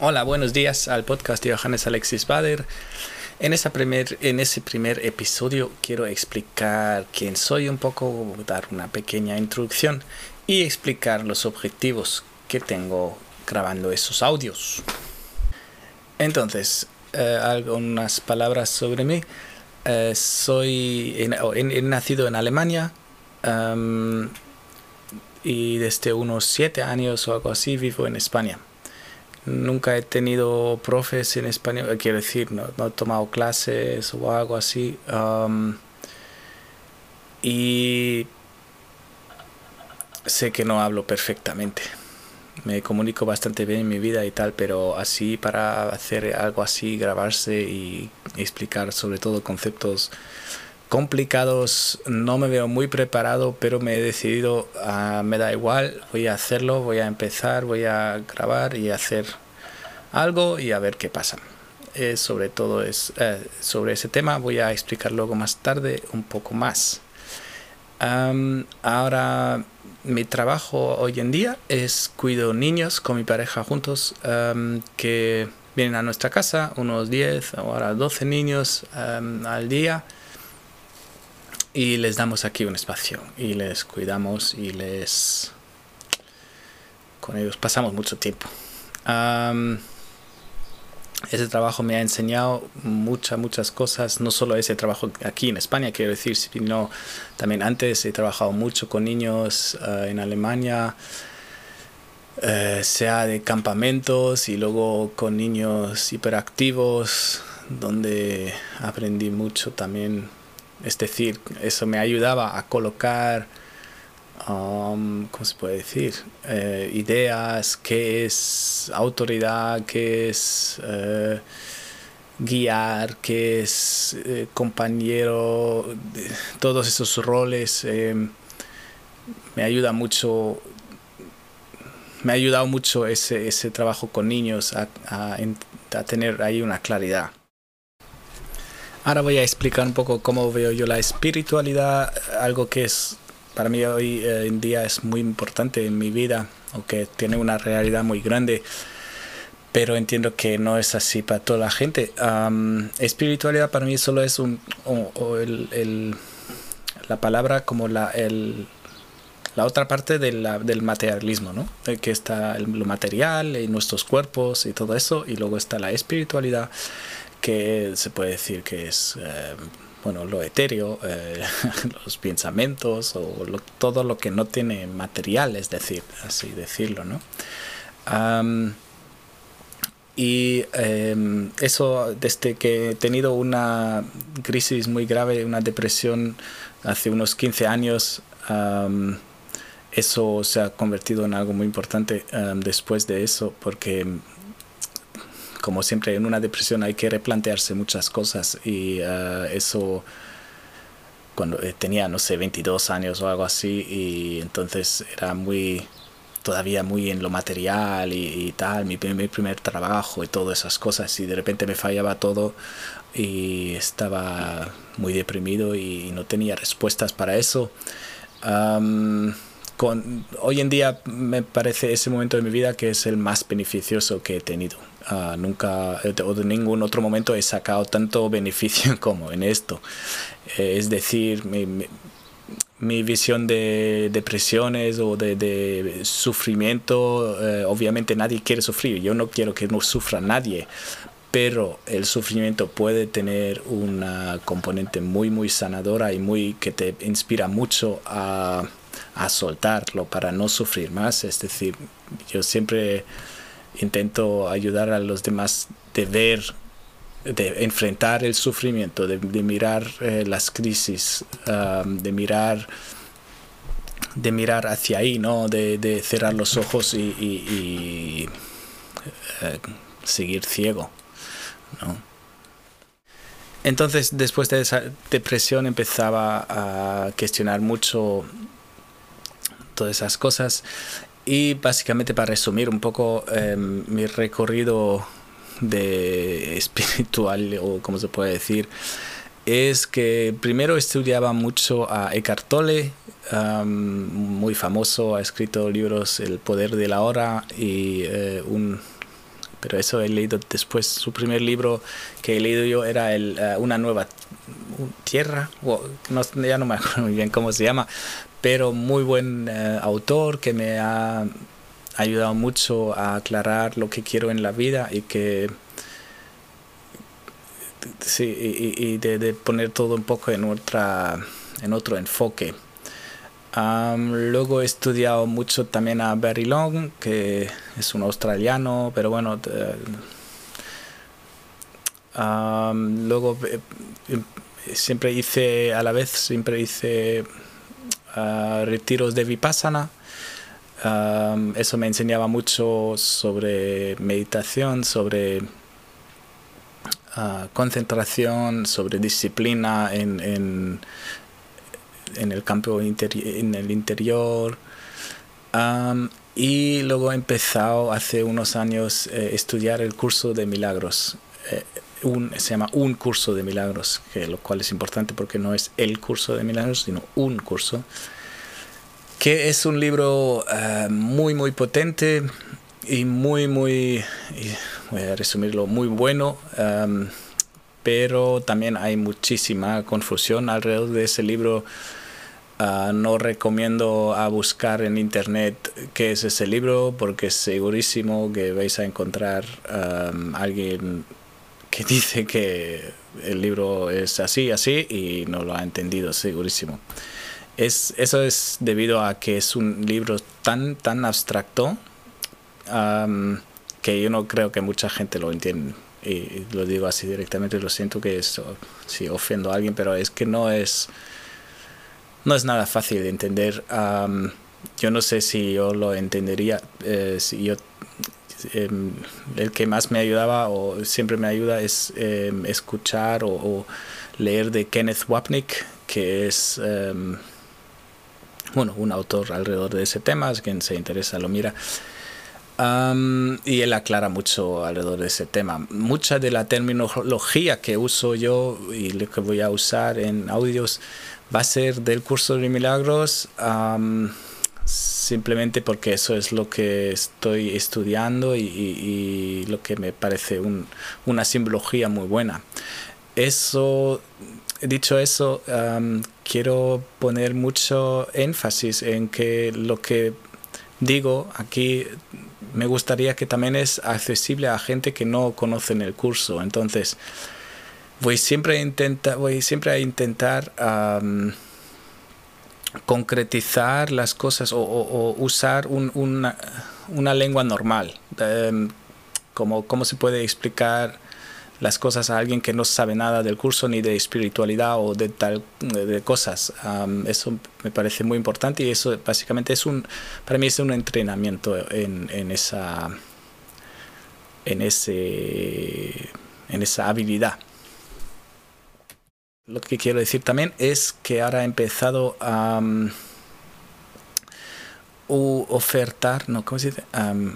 [0.00, 2.64] Hola, buenos días al podcast de Johannes Alexis Bader.
[3.40, 8.86] En, esa primer, en ese primer episodio quiero explicar quién soy un poco, dar una
[8.86, 10.04] pequeña introducción
[10.46, 14.84] y explicar los objetivos que tengo grabando esos audios.
[16.20, 19.20] Entonces, eh, algunas palabras sobre mí.
[19.84, 22.92] Eh, soy, he, nacido en Alemania
[25.42, 28.60] y desde unos siete años o algo así vivo en España.
[29.48, 34.98] Nunca he tenido profes en español, quiero decir, no, he tomado clases o algo así.
[37.42, 38.26] y
[40.26, 41.82] sé que no hablo perfectamente.
[42.64, 46.98] Me comunico bastante bien en mi vida y tal, pero así para hacer algo así,
[46.98, 50.10] grabarse y explicar sobre todo conceptos
[50.88, 56.26] complicados, no me veo muy preparado, pero me he decidido, ah, me da igual, voy
[56.26, 59.26] a hacerlo, voy a empezar, voy a grabar y hacer
[60.12, 61.36] algo y a ver qué pasa.
[61.94, 66.22] Eh, sobre todo es, eh, sobre ese tema voy a explicar luego más tarde un
[66.22, 67.00] poco más.
[68.82, 69.64] ahora
[70.04, 74.14] mi trabajo hoy en día es cuido niños con mi pareja juntos
[74.96, 80.04] que vienen a nuestra casa, unos 10 o ahora 12 niños al día
[81.78, 85.52] y les damos aquí un espacio y les cuidamos y les
[87.20, 88.48] con ellos pasamos mucho tiempo.
[91.30, 95.92] Ese trabajo me ha enseñado muchas muchas cosas no solo ese trabajo aquí en España
[95.92, 96.90] quiero decir sino
[97.36, 100.96] también antes he trabajado mucho con niños ah, en Alemania
[102.42, 110.37] eh, sea de campamentos y luego con niños hiperactivos donde aprendí mucho también
[110.84, 113.46] es decir, eso me ayudaba a colocar,
[114.48, 116.14] um, ¿cómo se puede decir?
[116.44, 121.40] Eh, ideas, qué es autoridad, qué es eh,
[122.38, 125.94] guiar, qué es eh, compañero,
[126.60, 127.86] todos esos roles.
[129.56, 130.60] me ayuda mucho
[132.24, 137.30] me ha ayudado mucho ese, ese trabajo con niños a, a tener ahí una claridad.
[139.08, 143.16] Ahora voy a explicar un poco cómo veo yo la espiritualidad, algo que es
[143.54, 147.56] para mí hoy eh, en día es muy importante en mi vida, aunque tiene una
[147.56, 148.62] realidad muy grande,
[149.72, 152.12] pero entiendo que no es así para toda la gente.
[152.98, 154.60] espiritualidad para mí solo es un,
[155.40, 156.14] el,
[157.08, 158.66] la palabra como la, el,
[159.56, 161.66] la otra parte de la, del materialismo, ¿no?
[162.02, 166.68] que está lo material y nuestros cuerpos y todo eso, y luego está la espiritualidad
[167.40, 169.54] que se puede decir que es eh,
[170.04, 171.42] bueno lo etéreo, eh,
[172.04, 173.46] los pensamientos o
[173.78, 177.20] todo lo que no tiene material, es decir, así decirlo, ¿no?
[180.16, 184.02] y em, eso desde que he tenido una
[184.42, 186.36] crisis muy grave, una depresión
[186.82, 188.22] hace unos 15 años,
[189.92, 192.24] eso se ha convertido en algo muy importante
[192.56, 194.06] después de eso, porque
[195.60, 200.04] como siempre en una depresión hay que replantearse muchas cosas y eh, eso
[201.34, 205.86] cuando eh, tenía, no sé, 22 años o algo así y entonces era muy
[206.42, 211.26] todavía muy en lo material y, tal, mi, primer trabajo y todas esas cosas y
[211.26, 212.54] de repente me fallaba todo
[213.14, 217.70] y estaba muy deprimido y no tenía respuestas para eso.
[219.76, 223.46] con, hoy en día me parece ese momento de mi vida que es el más
[223.46, 224.87] beneficioso que he tenido.
[225.10, 229.80] Ah, nunca eh, o de ningún otro momento he sacado tanto beneficio como en esto.
[230.58, 231.66] Eh, es decir, mi,
[232.78, 239.54] mi, visión de depresiones o de, sufrimiento, eh, obviamente nadie quiere sufrir, yo no quiero
[239.54, 240.68] que no sufra nadie,
[241.30, 247.48] pero el sufrimiento puede tener una componente muy muy sanadora y muy que te inspira
[247.48, 248.62] mucho a,
[249.14, 251.74] a soltarlo para no sufrir más es decir
[252.30, 253.04] yo siempre
[253.80, 256.54] intento ayudar a los demás de ver,
[257.24, 262.68] de enfrentar el sufrimiento, de, mirar eh, las crisis, de mirar
[264.14, 265.48] de mirar hacia ahí, ¿no?
[265.48, 268.28] de, cerrar los ojos y,
[269.42, 269.58] eh,
[270.04, 270.90] seguir ciego.
[273.64, 278.24] Entonces, después de esa depresión, empezaba a cuestionar mucho
[279.74, 280.64] todas esas cosas
[281.28, 285.06] y básicamente para resumir un poco em, mi recorrido
[285.60, 288.66] de espiritual o como se puede decir
[289.44, 292.92] es que primero estudiaba mucho a Eckhart Tolle,
[293.64, 298.78] muy famoso, ha escrito libros El poder de la hora y eh, un
[299.60, 300.86] pero eso he leído después.
[300.86, 301.82] Su primer libro
[302.22, 304.06] que he leído yo era el, eh, Una nueva
[305.04, 305.50] tierra,
[306.10, 307.88] no, ya no me acuerdo muy bien cómo se llama,
[308.40, 311.26] pero muy buen eh, autor que me ha
[311.96, 315.50] ayudado mucho a aclarar lo que quiero en la vida y que
[318.00, 321.18] sí, y, de, poner todo un poco en otra
[321.62, 322.54] en otro enfoque.
[323.56, 329.40] luego he estudiado mucho también a Barry Long, que es un australiano, pero bueno,
[332.14, 333.60] luego eh,
[334.74, 337.24] siempre hice, a la vez, siempre hice
[338.14, 339.90] retiros de Vipassana.
[341.54, 345.42] eso me enseñaba mucho sobre meditación, sobre
[347.14, 350.80] ah, concentración, sobre disciplina en, en,
[352.16, 354.58] en el campo en el interior.
[356.34, 361.16] y luego he empezado hace unos años a eh, estudiar el curso de milagros.
[361.50, 361.64] Eh,
[362.02, 365.70] un, se llama un curso de milagros, que lo cual es importante porque no es
[365.76, 367.84] el curso de milagros, sino un curso,
[369.18, 372.22] que es un libro eh, muy, muy potente
[372.86, 374.04] y muy, muy,
[374.90, 377.08] voy a resumirlo, muy bueno, em,
[377.82, 381.64] pero también hay muchísima confusión alrededor de ese libro.
[382.60, 388.80] Ah, no recomiendo a buscar en internet qué es ese libro porque segurísimo que vais
[388.80, 391.04] a encontrar em, alguien
[391.70, 392.92] que dice que
[393.22, 396.78] el libro es así, así y no lo ha entendido, segurísimo.
[397.56, 401.76] Es, eso es debido a que es un libro tan, tan abstracto
[403.82, 405.74] que yo no creo que mucha gente lo entienda.
[406.02, 408.40] Y lo digo así directamente, lo siento que es,
[408.86, 410.88] si ofendo a alguien, pero es que no es,
[412.24, 413.64] no es nada fácil de entender.
[414.78, 417.56] yo no sé si yo lo entendería eh, si yo
[418.52, 418.92] Em,
[419.36, 423.66] el que más me ayudaba o siempre me ayuda es em, escuchar o,
[424.18, 427.16] leer de Kenneth Wapnick, que es em,
[428.54, 431.54] bueno, un autor alrededor de ese tema, quien se interesa lo mira.
[433.44, 435.64] y él aclara mucho alrededor de ese tema.
[435.70, 440.80] Mucha de la terminología que uso yo y lo que voy a usar en audios
[441.34, 443.28] va a ser del curso de milagros
[444.68, 450.40] simplemente porque eso es lo que estoy estudiando y, lo que me parece
[451.06, 452.42] una simbología muy buena.
[453.16, 454.02] Eso,
[454.60, 455.42] dicho eso,
[456.24, 460.12] quiero poner mucho énfasis en que lo que
[460.80, 461.86] digo aquí
[462.54, 466.42] me gustaría que también es accesible a gente que no conoce el curso.
[466.42, 466.96] Entonces,
[468.00, 470.52] voy siempre a voy siempre a intentar
[472.86, 476.36] concretizar las cosas o, usar una,
[476.88, 477.98] una, lengua normal.
[478.18, 478.68] Em,
[479.34, 480.98] como, ¿Cómo se puede explicar
[481.60, 485.08] las cosas a alguien que no sabe nada del curso ni de espiritualidad o de
[485.08, 486.52] tal de cosas?
[487.06, 489.86] eso me parece muy importante y eso básicamente es un,
[490.24, 492.90] para mí es un entrenamiento en, en esa,
[494.44, 496.10] en, ese,
[496.48, 497.38] en esa habilidad.
[499.48, 502.90] Lo que quiero decir también es que ahora he empezado a um,
[505.08, 506.84] ofertar, no, ¿cómo se dice?
[506.92, 507.32] Um,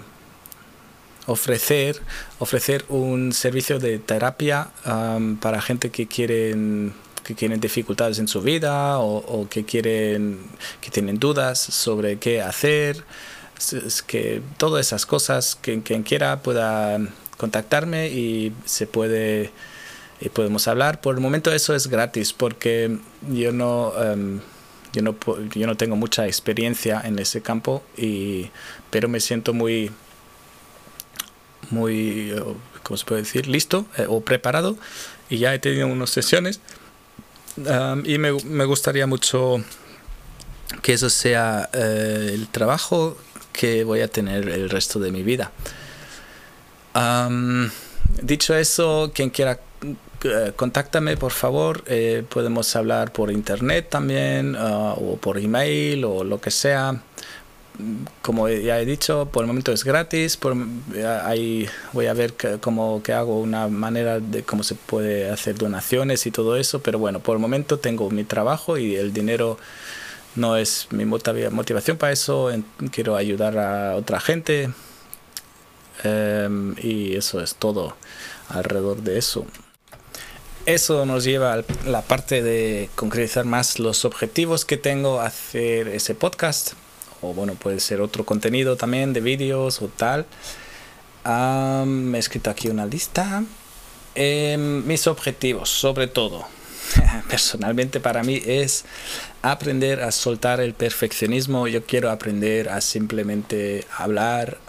[1.25, 1.99] ofrecer,
[2.37, 6.93] ofrecer un servicio de terapia um, para gente que quieren
[7.23, 10.39] que tienen dificultades en su vida o, que quieren
[10.81, 13.03] que tienen dudas sobre qué hacer
[13.57, 16.99] es que todas esas cosas que quien quiera pueda
[17.37, 19.51] contactarme y se puede
[20.19, 21.01] y podemos hablar.
[21.01, 22.97] Por el momento eso es gratis porque
[23.29, 24.39] yo no, em,
[24.93, 25.15] yo no,
[25.53, 28.49] yo no tengo mucha experiencia en ese campo, y,
[28.89, 29.91] pero me siento muy,
[31.71, 32.43] muy, eh,
[32.83, 33.47] ¿cómo se puede decir?
[33.47, 34.77] Listo eh, o preparado
[35.29, 36.59] y ya he tenido unas sesiones
[37.57, 39.63] em, y me, me, gustaría mucho
[40.81, 43.17] que eso sea eh, el trabajo
[43.51, 45.51] que voy a tener el resto de mi vida.
[48.21, 49.59] dicho eso, quien quiera
[50.55, 56.39] contáctame por favor, eh, podemos hablar por internet también ah, o por email o lo
[56.39, 57.01] que sea.
[58.21, 60.37] Como ya he dicho, por el momento es gratis.
[60.37, 60.55] Por,
[61.23, 66.25] ahí voy a ver cómo que hago una manera de cómo se puede hacer donaciones
[66.27, 66.81] y todo eso.
[66.83, 69.57] Pero bueno, por el momento tengo mi trabajo y el dinero
[70.35, 72.51] no es mi motivación para eso.
[72.91, 74.69] Quiero ayudar a otra gente.
[76.03, 77.95] Em, y eso es todo
[78.49, 79.45] alrededor de eso.
[80.65, 86.15] Eso nos lleva a la parte de concretizar más los objetivos que tengo hacer ese
[86.15, 86.71] podcast.
[87.21, 90.25] O bueno, puede ser otro contenido también de vídeos o tal.
[91.85, 93.43] me he escrito aquí una lista.
[94.15, 96.45] Em, mis objetivos, sobre todo,
[97.29, 98.85] personalmente para mí es
[99.41, 101.67] aprender a soltar el perfeccionismo.
[101.67, 104.59] Yo quiero aprender a simplemente hablar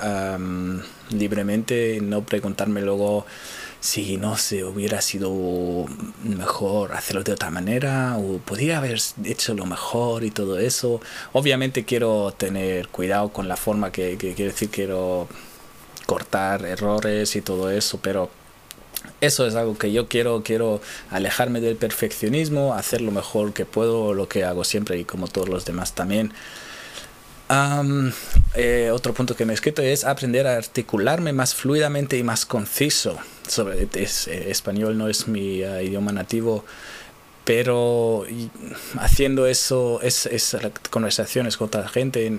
[1.10, 3.26] libremente, no preguntarme luego
[3.84, 5.30] si no se hubiera sido
[6.22, 11.02] mejor hacerlo de otra manera o podría haber hecho lo mejor y todo eso.
[11.34, 15.28] Obviamente quiero tener cuidado con la forma que, quiero decir, quiero
[16.06, 18.30] cortar errores y todo eso, pero
[19.20, 24.14] eso es algo que yo quiero, quiero alejarme del perfeccionismo, hacer lo mejor que puedo,
[24.14, 26.32] lo que hago siempre y como todos los demás también.
[28.54, 32.46] Eh, otro punto que me he escrito es aprender a articularme más fluidamente y más
[32.46, 33.18] conciso.
[33.58, 36.64] Eh, español no es mi uh, idioma nativo,
[37.44, 38.24] pero
[38.98, 40.56] haciendo eso, es, es,
[40.90, 42.38] conversaciones con otra gente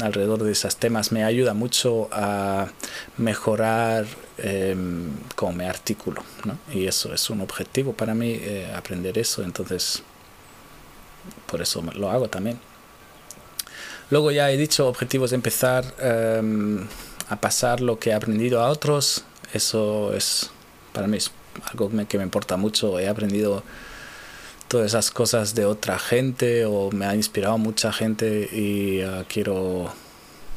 [0.00, 2.66] alrededor de esos temas me ayuda mucho a
[3.18, 4.04] mejorar
[4.38, 4.76] eh,
[5.36, 6.24] cómo me articulo.
[6.44, 6.58] ¿no?
[6.72, 10.02] Y eso es un objetivo para mí, eh, aprender eso, entonces
[11.46, 12.58] por eso lo hago también.
[14.10, 16.86] Luego ya he dicho objetivos de empezar em,
[17.28, 19.24] a pasar lo que he aprendido a otros.
[19.52, 20.50] Eso es
[20.92, 21.30] para mí es
[21.70, 22.98] algo que me importa mucho.
[22.98, 23.62] He aprendido
[24.68, 29.92] todas esas cosas de otra gente o me ha inspirado mucha gente y uh, quiero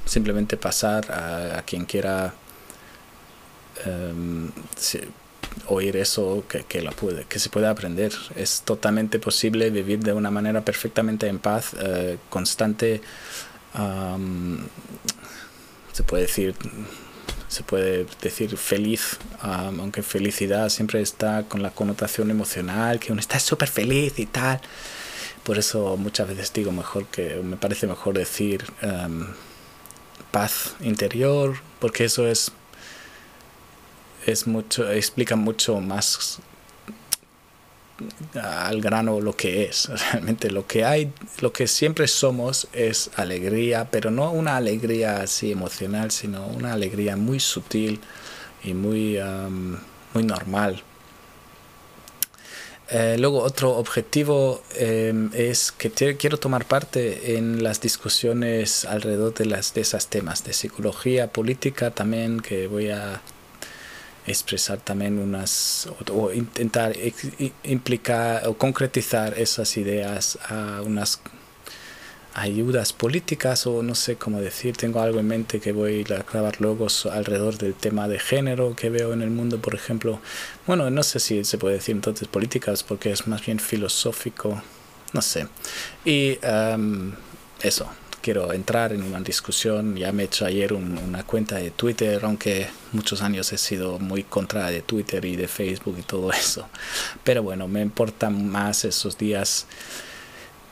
[0.06, 2.34] simplemente pasar a, quien quiera
[3.86, 4.50] um,
[5.68, 8.14] oír eso que, que, puede, se puede aprender.
[8.36, 13.02] Es totalmente posible vivir de una manera perfectamente en paz, uh, constante
[15.92, 16.56] se puede decir
[17.56, 23.40] se puede decir feliz, aunque felicidad siempre está con la connotación emocional, que uno está
[23.40, 24.60] súper feliz y tal.
[25.44, 28.66] Por eso muchas veces digo mejor que me parece mejor decir
[30.32, 32.52] paz interior, porque eso es
[34.26, 36.40] es mucho explica mucho más
[38.42, 39.90] al grano lo que es.
[40.12, 41.12] Realmente lo que hay,
[41.42, 47.16] lo que siempre somos es alegría, pero no una alegría así emocional, sino una alegría
[47.16, 48.00] muy sutil
[48.64, 49.20] y muy,
[50.14, 50.84] muy normal.
[52.90, 59.46] Eh, luego otro objetivo em, es que quiero tomar parte en las discusiones alrededor de,
[59.46, 63.22] las, de esos temas de psicología política también que voy a
[64.28, 66.96] expresar también unas o, intentar
[67.64, 71.20] implicar o concretizar esas ideas a unas
[72.36, 76.60] ayudas políticas o no sé cómo decir, tengo algo en mente que voy a grabar
[76.60, 80.20] luego alrededor del tema de género que veo en el mundo, por ejemplo.
[80.68, 84.62] Bueno, no sé si se puede decir entonces políticas porque es más bien filosófico,
[85.14, 85.48] no sé.
[86.04, 87.14] Y um,
[87.62, 87.90] eso,
[88.26, 89.96] quiero entrar en una discusión.
[89.96, 94.24] Ya me he hecho ayer una cuenta de Twitter, aunque muchos años he sido muy
[94.24, 96.68] contra de Twitter y de Facebook y todo eso.
[97.24, 99.68] Pero bueno, me importa más esos días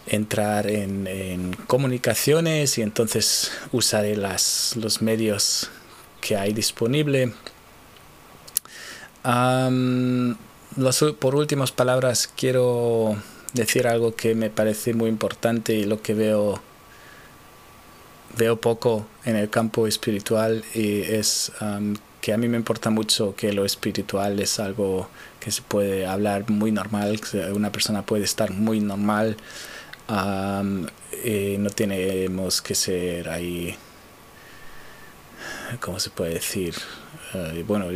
[0.07, 5.69] entrar en, comunicaciones y entonces usaré los medios
[6.21, 7.33] que hay disponible.
[11.19, 13.15] por últimas palabras quiero
[13.53, 16.72] decir algo que me parece muy importante y lo que veo
[18.37, 21.51] veo poco en el campo espiritual y es
[22.21, 25.09] que a mí me importa mucho que lo espiritual es algo
[25.39, 27.19] que se puede hablar muy normal,
[27.53, 29.35] una persona puede estar muy normal
[31.23, 33.75] y no tenemos que ser ahí,
[35.79, 36.75] ¿cómo se puede decir?
[37.33, 37.87] Eh, bueno,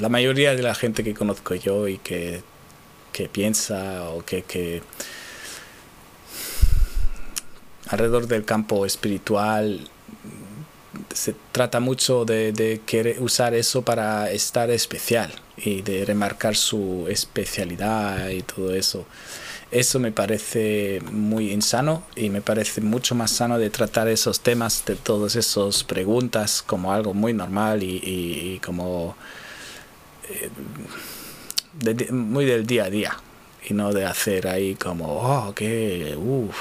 [0.00, 2.42] la mayoría de la gente que conozco yo y que,
[3.12, 4.82] que piensa o que, que
[7.88, 9.88] alrededor del campo espiritual
[11.14, 18.28] se trata mucho de, querer usar eso para estar especial y de remarcar su especialidad
[18.30, 19.06] y todo eso.
[19.70, 24.84] Eso me parece muy insano y me parece mucho más sano de tratar esos temas,
[24.86, 29.14] de todas esas preguntas como algo muy normal y, como
[30.30, 33.16] eh, muy del día a día
[33.68, 36.56] y no de hacer ahí como, oh, qué, uff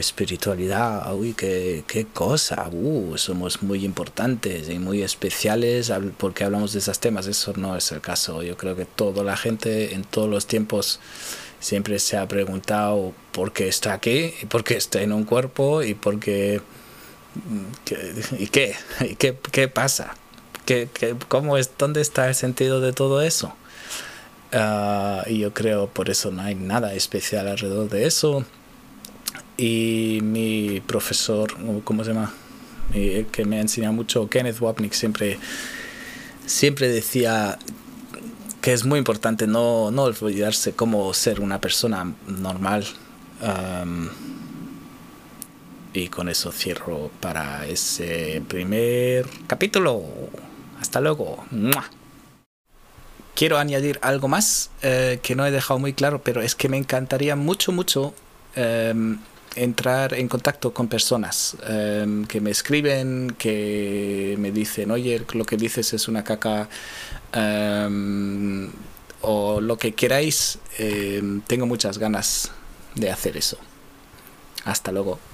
[0.00, 6.80] espiritualidad, uy, qué, qué cosa, uh, somos muy importantes y muy especiales porque hablamos de
[6.80, 7.26] esos temas.
[7.26, 8.42] Eso no es el caso.
[8.42, 10.98] Yo creo que toda la gente en todos los tiempos
[11.60, 15.82] siempre se ha preguntado por qué está aquí y por qué está en un cuerpo
[15.82, 16.60] y por qué...
[18.38, 18.74] ¿Y qué?
[19.08, 20.16] ¿Y qué, qué pasa?
[20.66, 23.54] ¿Qué, qué, cómo es, ¿Dónde está el sentido de todo eso?
[24.52, 28.44] Uh, y yo creo por eso no hay nada especial alrededor de eso
[29.60, 32.32] y mi profesor, ¿cómo se llama?
[32.92, 35.38] que me ha enseñado mucho, Kenneth Wapnick, siempre
[36.46, 37.58] siempre decía
[38.60, 42.84] que es muy importante no, no olvidarse cómo ser una persona normal.
[45.92, 50.04] y con eso cierro para ese primer capítulo.
[50.80, 51.44] Hasta luego.
[53.34, 56.76] Quiero añadir algo más eh, que no he dejado muy claro, pero es que me
[56.76, 58.14] encantaría mucho, mucho
[58.54, 59.18] em,
[59.56, 65.56] entrar en contacto con personas em, que me escriben, que me dicen, oye, lo que
[65.56, 66.68] dices es una caca,
[67.32, 68.70] em,
[69.22, 70.58] o lo que queráis.
[71.46, 72.50] tengo muchas ganas
[72.94, 73.58] de hacer eso.
[74.64, 75.29] Hasta luego.